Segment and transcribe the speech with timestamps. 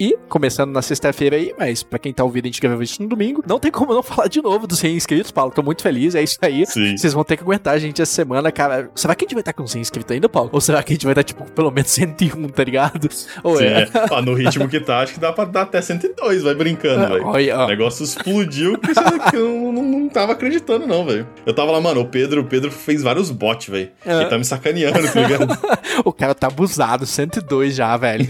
[0.00, 3.08] E, começando na sexta-feira aí, mas pra quem tá ouvindo, a gente gravou isso no
[3.08, 3.42] domingo.
[3.46, 5.50] Não tem como não falar de novo dos 100 inscritos, Paulo.
[5.50, 6.64] Tô muito feliz, é isso aí.
[6.66, 6.96] Sim.
[6.96, 8.90] Vocês vão ter que aguentar a gente essa semana, cara.
[8.94, 10.50] Será que a gente vai estar com 100 inscritos ainda, Paulo?
[10.52, 13.08] Ou será que a gente vai estar, tipo, pelo menos 101, tá ligado?
[13.42, 13.82] Ou Sim, é?
[13.82, 13.88] é.
[14.12, 17.26] Ah, no ritmo que tá, acho que dá pra dar até 102, vai brincando, velho.
[17.26, 17.64] Olha, ó.
[17.64, 21.26] O negócio explodiu que eu não, não tava acreditando, não, velho.
[21.44, 23.90] Eu tava lá, mano, o Pedro, o Pedro fez vários bots, velho.
[24.06, 24.14] É.
[24.14, 25.58] Ele tá me sacaneando, tá ligado?
[26.04, 28.26] O cara tá abusado, 102 já, velho.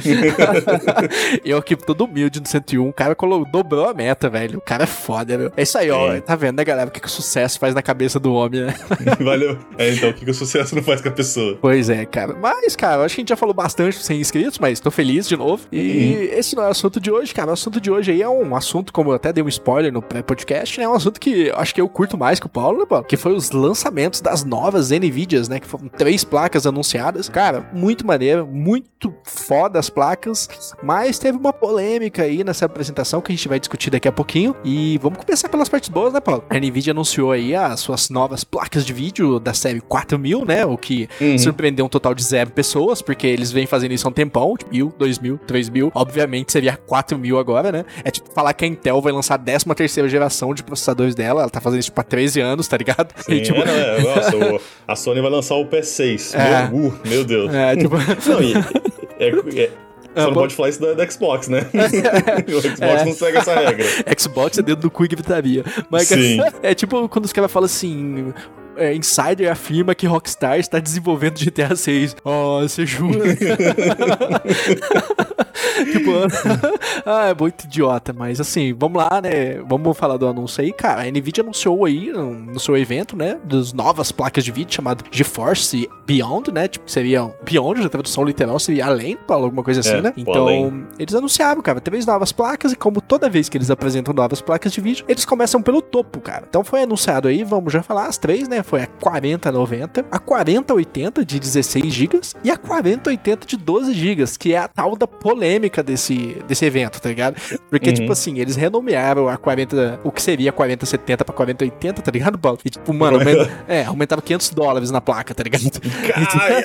[1.44, 4.58] eu aqui todo humilde no 101, o cara colocou, dobrou a meta, velho.
[4.58, 5.52] O cara é foda, meu.
[5.56, 6.12] É isso aí, ó.
[6.14, 6.20] É.
[6.20, 6.88] Tá vendo, né, galera?
[6.88, 8.74] O que, que o sucesso faz na cabeça do homem, né?
[9.20, 9.58] Valeu.
[9.76, 11.58] É, então, o que, que o sucesso não faz com a pessoa?
[11.60, 12.34] Pois é, cara.
[12.34, 15.28] Mas, cara, eu acho que a gente já falou bastante 100 inscritos, mas tô feliz
[15.28, 15.66] de novo.
[15.72, 17.50] E esse não é o assunto de hoje, cara.
[17.50, 20.02] O assunto de hoje aí é um assunto, como eu até dei um spoiler no
[20.02, 20.84] pré-podcast, né?
[20.84, 23.04] É um assunto que acho que eu curto mais que o Paulo, né, Paulo?
[23.04, 25.60] Que foi os lançamentos das novas NVIDIAs, né?
[25.60, 27.28] Que foram três placas anunciadas.
[27.28, 30.48] Cara, muito maneiro, muito foda as placas,
[30.82, 34.56] mas teve uma polêmica aí nessa apresentação que a gente vai discutir daqui a pouquinho.
[34.64, 36.44] E vamos começar pelas partes boas, né, Paulo?
[36.48, 40.64] A NVIDIA anunciou aí as suas novas placas de vídeo da série 4000, né?
[40.64, 41.38] O que Uhum.
[41.38, 44.70] surpreendeu um total de zero pessoas, porque eles vêm fazendo isso há um tempão, tipo,
[44.70, 47.84] mil, dois mil, três mil, obviamente seria quatro mil agora, né?
[48.04, 51.42] É tipo falar que a Intel vai lançar a 13 terceira geração de processadores dela,
[51.42, 53.12] ela tá fazendo isso tipo há 13 anos, tá ligado?
[53.22, 56.34] Sim, E, tipo, é, nossa, o- a Sony vai lançar o PS6.
[56.34, 56.68] É.
[56.68, 57.52] Meu, uh, meu Deus.
[57.54, 58.52] é, tipo, Não, e.
[59.18, 59.70] É, é-
[60.14, 61.66] É, só não pode falar isso da, da Xbox, né?
[62.48, 63.04] o Xbox É.
[63.04, 63.84] não segue essa regra.
[64.18, 65.62] Xbox é dentro do cu e gritaria.
[65.90, 66.40] Mas Sim.
[66.62, 68.32] é tipo quando os caras falam assim.
[68.78, 72.16] É, Insider afirma que Rockstar está desenvolvendo GTA 6.
[72.24, 73.24] Oh, você jura?
[75.92, 76.10] tipo,
[77.04, 79.60] ah, é muito idiota, mas assim, vamos lá, né?
[79.66, 81.02] Vamos falar do anúncio aí, cara.
[81.02, 83.38] A Nvidia anunciou aí no, seu evento, né?
[83.44, 86.68] Das novas placas de vídeo chamado GeForce Beyond, né?
[86.68, 90.12] Tipo, seria Beyond, a tradução literal seria além, alguma coisa assim, É, né?
[90.16, 90.86] Então, além.
[90.98, 94.72] eles anunciaram, cara, três novas placas e como toda vez que eles apresentam novas placas
[94.72, 96.44] de vídeo, eles começam pelo topo, cara.
[96.48, 98.62] Então foi anunciado aí, vamos já falar as três, né?
[98.68, 104.52] Foi a 4090, a 4080 de 16 GB e a 4080 de 12 GB, que
[104.52, 107.36] é a tal da polêmica desse, desse evento, tá ligado?
[107.70, 107.94] Porque, Uhum.
[107.94, 112.38] tipo assim, eles renomearam a 40, o que seria a 4070 pra 4080, tá ligado,
[112.38, 112.58] Paulo?
[112.64, 115.62] E tipo, mano, aumenta, é, aumentaram 500 dólares na placa, tá ligado?
[116.14, 116.62] Ai,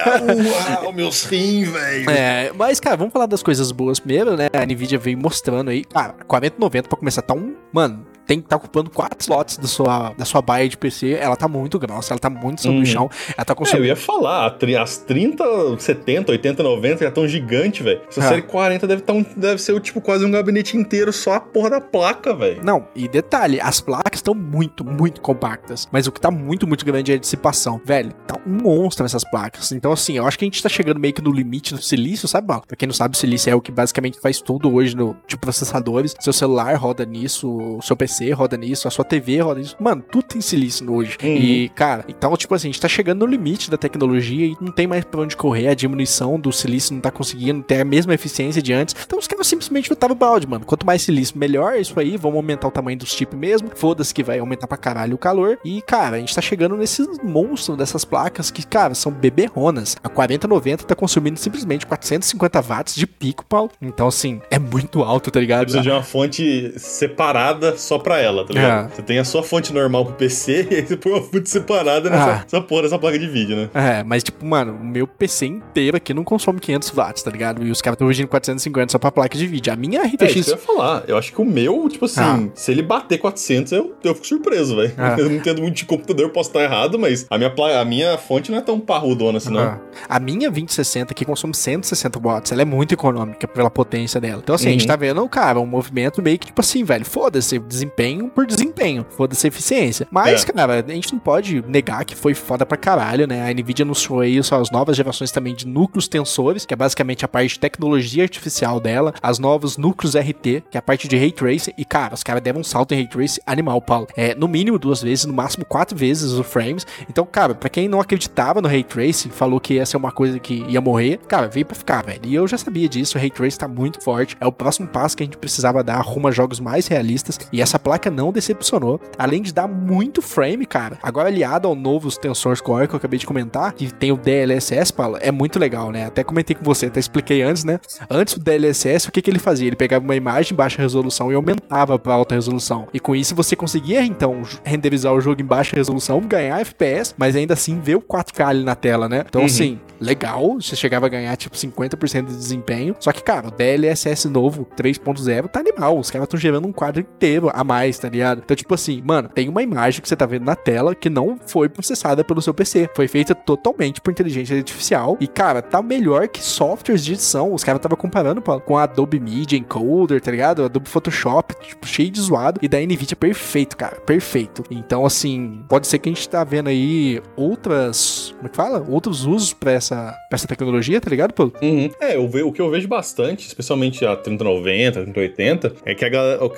[0.84, 2.10] uau, meus rins, velho.
[2.10, 4.50] É, mas, cara, vamos falar das coisas boas primeiro, né?
[4.54, 7.56] A Nvidia veio mostrando aí, cara, 4090 pra começar, tá um.
[7.72, 11.12] Mano, tem que tá ocupando quatro slots da sua, da sua baia de PC.
[11.20, 12.86] Ela tá muito grossa, ela tá muito sobre o Uhum.
[12.86, 13.10] chão.
[13.38, 13.86] Ela tá É, eu consumindo.
[13.88, 15.44] ia falar, as 30,
[15.80, 18.02] 70, 80, 90 já tão gigante, velho.
[18.10, 18.30] Essa Ah.
[18.30, 21.70] série 40 deve, tá um, deve ser tipo quase um gabinete inteiro só a porra
[21.70, 22.62] da placa, velho.
[22.64, 25.88] Não, e detalhe, as placas estão muito, muito compactas.
[25.92, 27.82] Mas o que tá muito, muito grande é a dissipação.
[27.86, 29.72] Velho, tá um monstro essas placas.
[29.72, 32.28] Então, assim, eu acho que a gente tá chegando meio que no limite do silício,
[32.28, 32.64] sabe, Paulo?
[32.68, 35.36] Pra quem não sabe, o silício é o que basicamente faz tudo hoje no de
[35.38, 36.16] processadores.
[36.20, 39.76] Seu celular roda nisso, o seu PC roda nisso, a sua TV roda nisso.
[39.80, 41.18] Mano, tudo tem silício hoje.
[41.22, 41.36] Uhum.
[41.36, 44.72] E, cara, então, tipo assim, a gente tá chegando no limite da tecnologia e não
[44.72, 45.68] tem mais pra onde correr.
[45.68, 48.96] A diminuição do silício não tá conseguindo ter a mesma eficiência de antes.
[49.06, 50.66] Então, os caras simplesmente chutaram o balde, mano.
[50.66, 51.74] Quanto mais silício, melhor.
[51.74, 52.18] É isso aí.
[52.18, 53.70] Vamos aumentar o tamanho dos chips mesmo.
[53.76, 55.58] Foda-se que vai aumentar pra caralho o calor.
[55.64, 59.98] E, cara, a gente tá chegando nesses monstros dessas placas que, cara, são beberronas.
[60.04, 63.72] A 4090 tá consumindo simplesmente 450 watts de pico, Paulo.
[63.82, 65.64] Então, assim, é muito alto, tá ligado?
[65.64, 68.92] Precisa de uma fonte separada só pra ela, tá ligado?
[68.92, 68.96] É.
[68.96, 72.10] Você tem a sua fonte normal pro PC e aí você põe uma fonte separada
[72.10, 72.40] nessa, Ah.
[72.44, 73.70] nessa porra dessa placa de vídeo, né?
[73.74, 77.66] É, mas tipo, mano, o meu PC inteiro aqui não consome 500 watts, tá ligado?
[77.66, 79.72] E os caras estão exigindo 450 só pra placa de vídeo.
[79.72, 80.34] A minha É isso RTX...
[80.46, 81.04] que eu ia falar.
[81.08, 82.48] Eu acho que o meu, tipo assim, Ah.
[82.54, 84.94] se ele bater 400, eu, eu fico surpreso, velho.
[84.98, 85.16] Ah.
[85.24, 88.18] Eu não entendo muito de computador, posso estar errado, mas a minha, pla- a minha
[88.18, 89.62] fonte não é tão parrudona assim, não.
[89.62, 92.52] Ah, A minha 2060 aqui consome 160 watts.
[92.52, 94.42] Ela é muito econômica pela potência dela.
[94.44, 94.88] Então, assim, a gente Uhum.
[94.88, 97.93] tá vendo, cara, um movimento meio que, tipo assim, velho, foda-se desempenho
[98.34, 99.06] por desempenho.
[99.12, 100.08] Foda-se eficiência.
[100.10, 100.52] Mas, É.
[100.52, 103.48] cara, a gente não pode negar que foi foda pra caralho, né?
[103.50, 107.28] A Nvidia anunciou aí suas novas gerações também de núcleos tensores, que é basicamente a
[107.28, 109.14] parte de tecnologia artificial dela.
[109.22, 111.74] As novos núcleos RT, que é a parte de Ray Tracing.
[111.78, 114.08] E, cara, os caras deram um salto em Ray Tracing animal, Paulo.
[114.18, 116.86] É, no mínimo duas vezes, no máximo quatro vezes o frames.
[117.10, 120.40] Então, cara, pra quem não acreditava no Ray Tracing, falou que ia ser uma coisa
[120.40, 122.22] que ia morrer, cara, veio pra ficar, velho.
[122.26, 124.36] E eu já sabia disso, o Ray Tracing tá muito forte.
[124.40, 127.40] É o próximo passo que a gente precisava dar rumo a jogos mais realistas.
[127.52, 129.00] E essa placa não decepcionou.
[129.18, 130.98] Além de dar muito frame, cara.
[131.04, 134.92] Agora aliado ao novo Tensor Core que eu acabei de comentar, que tem o DLSS,
[134.92, 136.06] Paulo, é muito legal, né?
[136.06, 137.80] Até comentei com você, até expliquei antes, né?
[138.10, 139.68] Antes do DLSS, o que, que ele fazia?
[139.68, 142.88] Ele pegava uma imagem em baixa resolução e aumentava para alta resolução.
[142.94, 147.36] E com isso você conseguia então renderizar o jogo em baixa resolução, ganhar FPS, mas
[147.36, 149.24] ainda assim ver o 4K ali na tela, né?
[149.28, 149.48] Então, uhum.
[149.48, 152.96] assim, legal, você chegava a ganhar tipo 50% de desempenho.
[153.00, 155.98] Só que, cara, o DLSS novo 3.0 tá animal.
[155.98, 158.42] Os caras estão gerando um quadro inteiro a mais, tá ligado?
[158.44, 161.40] Então, tipo assim, mano, tem uma imagem que você tá vendo na tela que não
[161.48, 162.90] foi processada pelo seu PC.
[162.96, 165.18] Foi feita totalmente por inteligência artificial.
[165.20, 167.54] E, cara, tá melhor que softwares de edição.
[167.54, 170.64] Os caras estavam comparando com a Adobe Media Encoder, tá ligado?
[170.64, 172.60] Adobe Photoshop, tipo, cheio de zoado.
[172.62, 173.96] E da NVIDIA perfeito, cara.
[174.02, 174.64] Perfeito.
[174.70, 178.36] Então, assim, pode ser que a gente tá vendo aí outras.
[178.36, 178.86] Como é que fala?
[178.88, 181.54] Outros usos pra essa pra essa tecnologia, tá ligado, Paulo?
[181.62, 181.90] Uhum.
[182.00, 186.10] É, eu ve, o que eu vejo bastante, especialmente a 3090, 3080, é que a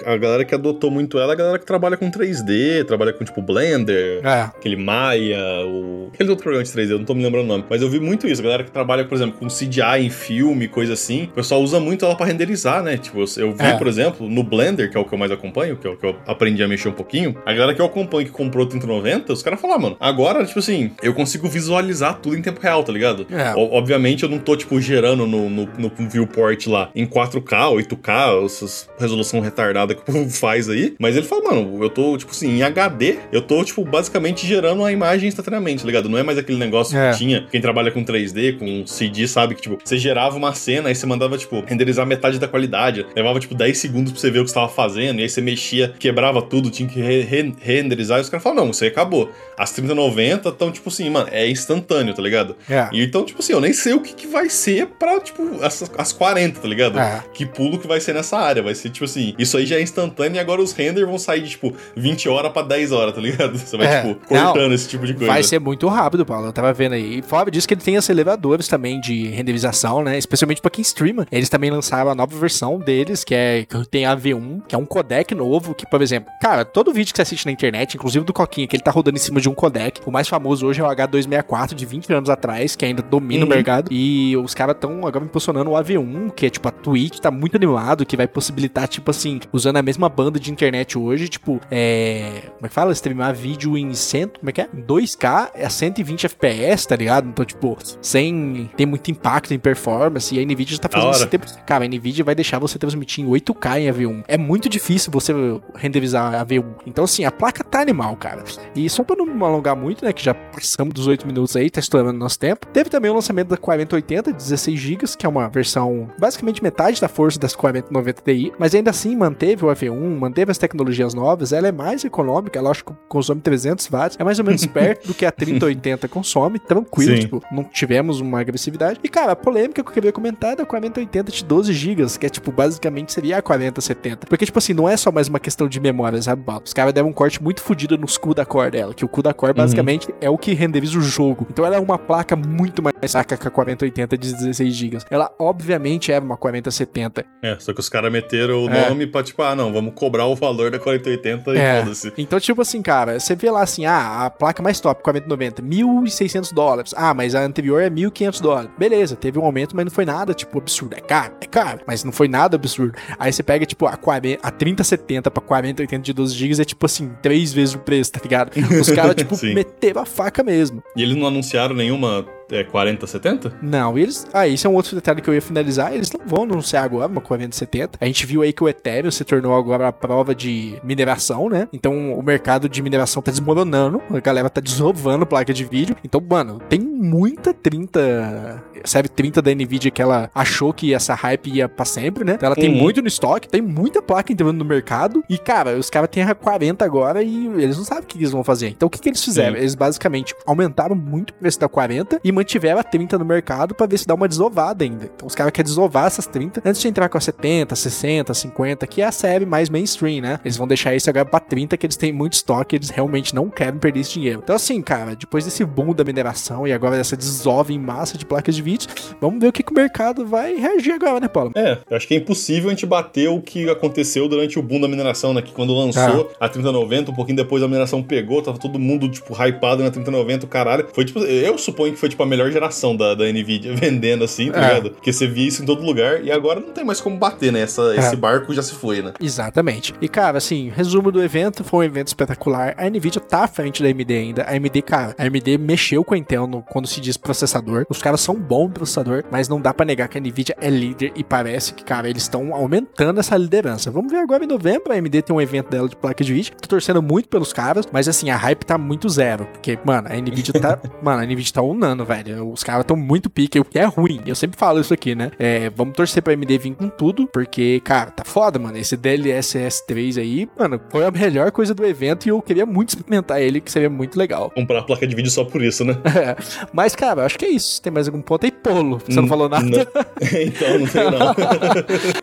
[0.05, 3.23] a galera que adotou muito ela é a galera que trabalha com 3D, trabalha com
[3.23, 4.41] tipo Blender, é.
[4.41, 6.09] aquele Maya, o...
[6.13, 7.65] aquele outro programa de 3D, eu não tô me lembrando o nome.
[7.69, 10.67] Mas eu vi muito isso, a galera que trabalha, por exemplo, com CGI em filme,
[10.67, 12.97] coisa assim, o pessoal usa muito ela pra renderizar, né?
[12.97, 13.77] Tipo, eu, vi, é.
[13.77, 16.05] por exemplo, no Blender, que é o que eu mais acompanho, que é o que
[16.05, 19.43] eu aprendi a mexer um pouquinho, a galera que eu acompanho que comprou 3090, os
[19.43, 22.91] caras falaram, ah, mano, agora, tipo assim, eu consigo visualizar tudo em tempo real, tá
[22.91, 23.27] ligado?
[23.31, 23.53] É.
[23.55, 28.89] Obviamente eu não tô, tipo, gerando no, no, no, viewport lá em 4K, 8K, essas
[28.97, 30.94] resolução retardada que o povo faz aí.
[30.99, 34.83] Mas ele fala, mano, eu tô, tipo assim, em HD, eu tô, tipo, basicamente gerando
[34.83, 36.09] a imagem instantaneamente, tá ligado?
[36.09, 37.11] Não é mais aquele negócio é.
[37.11, 37.47] que tinha.
[37.51, 41.05] Quem trabalha com 3D, com CD, sabe que, tipo, você gerava uma cena, aí você
[41.05, 43.05] mandava, tipo, renderizar metade da qualidade.
[43.15, 45.41] Levava, tipo, 10 segundos pra você ver o que você tava fazendo, e aí você
[45.41, 48.19] mexia, quebrava tudo, tinha que re re renderizar.
[48.19, 49.31] E os caras falaram, não, aí acabou.
[49.57, 52.55] As 3090 estão, tipo assim, mano, é instantâneo, tá ligado?
[52.69, 52.89] É.
[52.91, 55.89] E então, tipo assim, eu nem sei o que, que vai ser pra, tipo, as,
[55.97, 56.99] as 40, tá ligado?
[56.99, 57.23] É.
[57.33, 58.63] Que pulo que vai ser nessa área.
[58.63, 61.41] Vai ser, tipo assim, isso aí já é instantâneo e agora os renders vão sair
[61.41, 63.57] de, tipo, 20 horas pra 10 horas, tá ligado?
[63.57, 64.01] Você vai, é.
[64.01, 65.31] tipo, cortando Não, esse tipo de coisa.
[65.31, 66.47] Vai ser muito rápido, Paulo.
[66.47, 67.21] Eu tava vendo aí.
[67.21, 70.17] Fora disso que ele tem aceleradores também de renderização, né?
[70.17, 71.25] Especialmente pra quem streama.
[71.31, 74.77] Eles também lançaram a nova versão deles, que é que tem a V1, que é
[74.77, 78.25] um codec novo, que, por exemplo, cara, todo vídeo que você assiste na internet, inclusive
[78.25, 80.01] do Coquinha, que ele tá rodando em cima de um codec.
[80.05, 83.51] O mais famoso hoje é o H264 de 20 anos atrás, que ainda domina uhum.
[83.51, 83.91] o mercado.
[83.91, 87.55] E os caras estão agora impulsionando o AV1, que é tipo a Twitch, tá muito
[87.55, 92.41] animado, que vai possibilitar, tipo assim, usando a mesma banda de internet hoje, tipo, é.
[92.55, 92.91] Como é que fala?
[92.91, 94.67] Streamar vídeo em 100, como é que é?
[94.67, 97.27] 2K é 120 FPS, tá ligado?
[97.29, 100.33] Então, tipo, sem ter muito impacto em performance.
[100.33, 101.45] E a Nvidia já tá fazendo esse tempo.
[101.65, 104.23] Cara, a Nvidia vai deixar você transmitir em 8K em AV1.
[104.27, 105.33] É muito difícil você
[105.75, 106.65] renderizar AV1.
[106.85, 108.43] Então, assim, a placa tá animal, cara.
[108.75, 110.13] E só pra não alongar muito, né?
[110.13, 112.67] Que já passamos dos 8 minutos aí, tá estourando nosso tempo.
[112.67, 116.99] Teve também o lançamento da 4080 de 16 GB, que é uma versão basicamente metade
[116.99, 121.53] da força das 4090 Ti, mas ainda assim manteve o AV1, manteve as tecnologias novas,
[121.53, 125.07] ela é mais econômica, ela acho que consome 300 watts, é mais ou menos perto
[125.07, 127.21] do que a 3080 consome, tranquilo, Sim.
[127.21, 128.99] tipo, não tivemos uma agressividade.
[129.03, 132.25] E cara, a polêmica que eu queria comentar é da 4080 de 12 GB, que
[132.25, 134.27] é tipo, basicamente seria a 4070.
[134.27, 136.43] Porque tipo assim, não é só mais uma questão de memória, sabe?
[136.63, 139.51] Os caras deram um corte muito fodido nos CUDA core dela, que o CUDA core
[139.51, 139.57] uhum.
[139.57, 141.45] basicamente é o que renderiza o jogo.
[141.49, 144.97] Então ela é uma placa muito mais fraca que a 4080 de 16 GB.
[145.09, 147.25] Ela obviamente era uma 4070.
[147.41, 148.89] É, só que os caras meteram o é.
[148.89, 151.79] nome pra tipo, ah, não, vamos cobrar o valor da 4080 e é.
[151.79, 152.13] foda-se.
[152.17, 156.53] Então, tipo assim, cara, você vê lá assim, ah, a placa mais top, 4090, 1.600
[156.53, 156.93] dólares.
[156.95, 158.71] Ah, mas a anterior é 1.500 dólares.
[158.77, 160.95] Beleza, teve um aumento, mas não foi nada, tipo, absurdo.
[160.95, 162.97] É caro, é caro, mas não foi nada absurdo.
[163.17, 166.85] Aí você pega, tipo, a, 40, a 3070 pra 4080 de 12 GB é tipo
[166.85, 168.51] assim, três vezes o preço, tá ligado?
[168.79, 170.83] Os caras, tipo, meteram a faca mesmo.
[170.95, 173.57] E eles não anunciaram nenhuma é 4070?
[173.61, 174.25] Não, eles.
[174.33, 175.93] Ah, esse é um outro detalhe que eu ia finalizar.
[175.93, 177.97] Eles não vão anunciar agora uma 4070.
[177.99, 181.67] A gente viu aí que o Ethereum se tornou agora a prova de mineração, né?
[181.73, 184.01] Então o mercado de mineração tá desmoronando.
[184.11, 185.95] A galera tá desovando placa de vídeo.
[186.03, 188.63] Então, mano, tem muita 30.
[188.83, 192.33] Série 30 da Nvidia que ela achou que essa hype ia pra sempre, né?
[192.35, 192.81] Então, ela tem uhum.
[192.81, 195.23] muito no estoque, tem muita placa entrando no mercado.
[195.27, 198.31] E, cara, os caras têm a 40 agora e eles não sabem o que eles
[198.31, 198.67] vão fazer.
[198.69, 199.55] Então, o que, que eles fizeram?
[199.55, 199.61] Sim.
[199.61, 203.87] Eles basicamente aumentaram muito o preço da 40 e mantiveram a 30 no mercado para
[203.87, 205.05] ver se dá uma desovada ainda.
[205.05, 208.87] Então os caras querem desovar essas 30 antes de entrar com a 70, 60, 50,
[208.87, 210.39] que é a série mais mainstream, né?
[210.43, 213.49] Eles vão deixar isso agora pra 30, que eles têm muito estoque, eles realmente não
[213.49, 214.41] querem perder esse dinheiro.
[214.43, 218.25] Então, assim, cara, depois desse boom da mineração e agora dessa desova em massa de
[218.25, 218.89] placas de vídeo,
[219.21, 221.51] vamos ver o que, que o mercado vai reagir agora, né, Paulo?
[221.55, 224.79] É, eu acho que é impossível a gente bater o que aconteceu durante o boom
[224.79, 225.41] da mineração, né?
[225.41, 226.45] Que quando lançou ah.
[226.45, 230.47] a 3090, um pouquinho depois a mineração pegou, tava todo mundo, tipo, hypado na 3090,
[230.47, 230.87] caralho.
[230.93, 234.51] Foi tipo, eu suponho que foi tipo a melhor geração da, da Nvidia vendendo assim,
[234.51, 234.67] tá é.
[234.67, 234.91] ligado?
[234.91, 237.61] Porque você via isso em todo lugar e agora não tem mais como bater, né?
[237.61, 237.99] Essa, é.
[237.99, 239.13] Esse barco já se foi, né?
[239.19, 239.93] Exatamente.
[240.01, 242.75] E, cara, assim, resumo do evento, foi um evento espetacular.
[242.77, 244.43] A Nvidia tá à frente da AMD ainda.
[244.43, 247.85] A AMD, cara, a AMD mexeu com a Intel no, quando se diz processador.
[247.89, 251.11] Os caras são bons processador, mas não dá para negar que a Nvidia é líder
[251.15, 253.91] e parece que, cara, eles estão aumentando essa liderança.
[253.91, 256.53] Vamos ver agora em novembro, a AMD tem um evento dela de placa de vídeo.
[256.61, 259.45] Tô torcendo muito pelos caras, mas assim, a hype tá muito zero.
[259.45, 260.79] Porque, mano, a Nvidia tá.
[261.01, 262.14] mano, a Nvidia tá unando, velho.
[262.51, 264.21] Os caras tão muito pique, o que é ruim.
[264.25, 265.31] Eu sempre falo isso aqui, né?
[265.39, 268.77] É, vamos torcer pra AMD vir com tudo, porque, cara, tá foda, mano.
[268.77, 272.89] Esse DLSS 3 aí, mano, foi a melhor coisa do evento e eu queria muito
[272.89, 274.51] experimentar ele, que seria muito legal.
[274.55, 275.97] Comprar a placa de vídeo só por isso, né?
[276.05, 276.35] É.
[276.73, 277.81] Mas, cara, acho que é isso.
[277.81, 278.99] Tem mais algum ponto aí, Polo?
[278.99, 279.65] Você não falou nada?
[279.65, 279.79] Não.
[280.41, 281.35] então, não tenho não.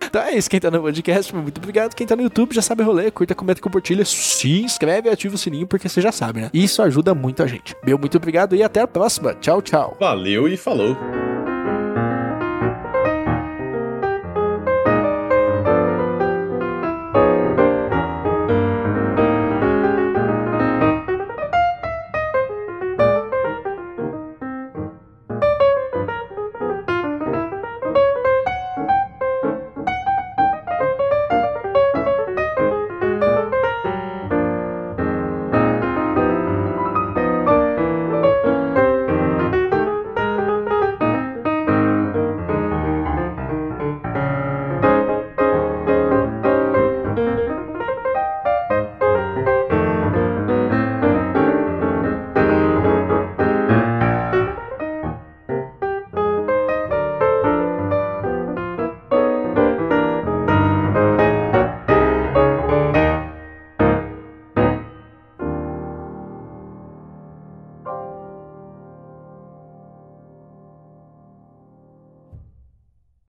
[0.06, 0.50] então é isso.
[0.50, 1.94] Quem tá no podcast, muito obrigado.
[1.94, 3.10] Quem tá no YouTube já sabe rolê.
[3.10, 6.50] Curta, comenta, compartilha, se inscreve e ativa o sininho, porque você já sabe, né?
[6.52, 7.74] Isso ajuda muito a gente.
[7.84, 9.34] Meu muito obrigado e até a próxima.
[9.34, 9.96] Tchau, tchau.
[9.98, 10.96] Valeu e falou.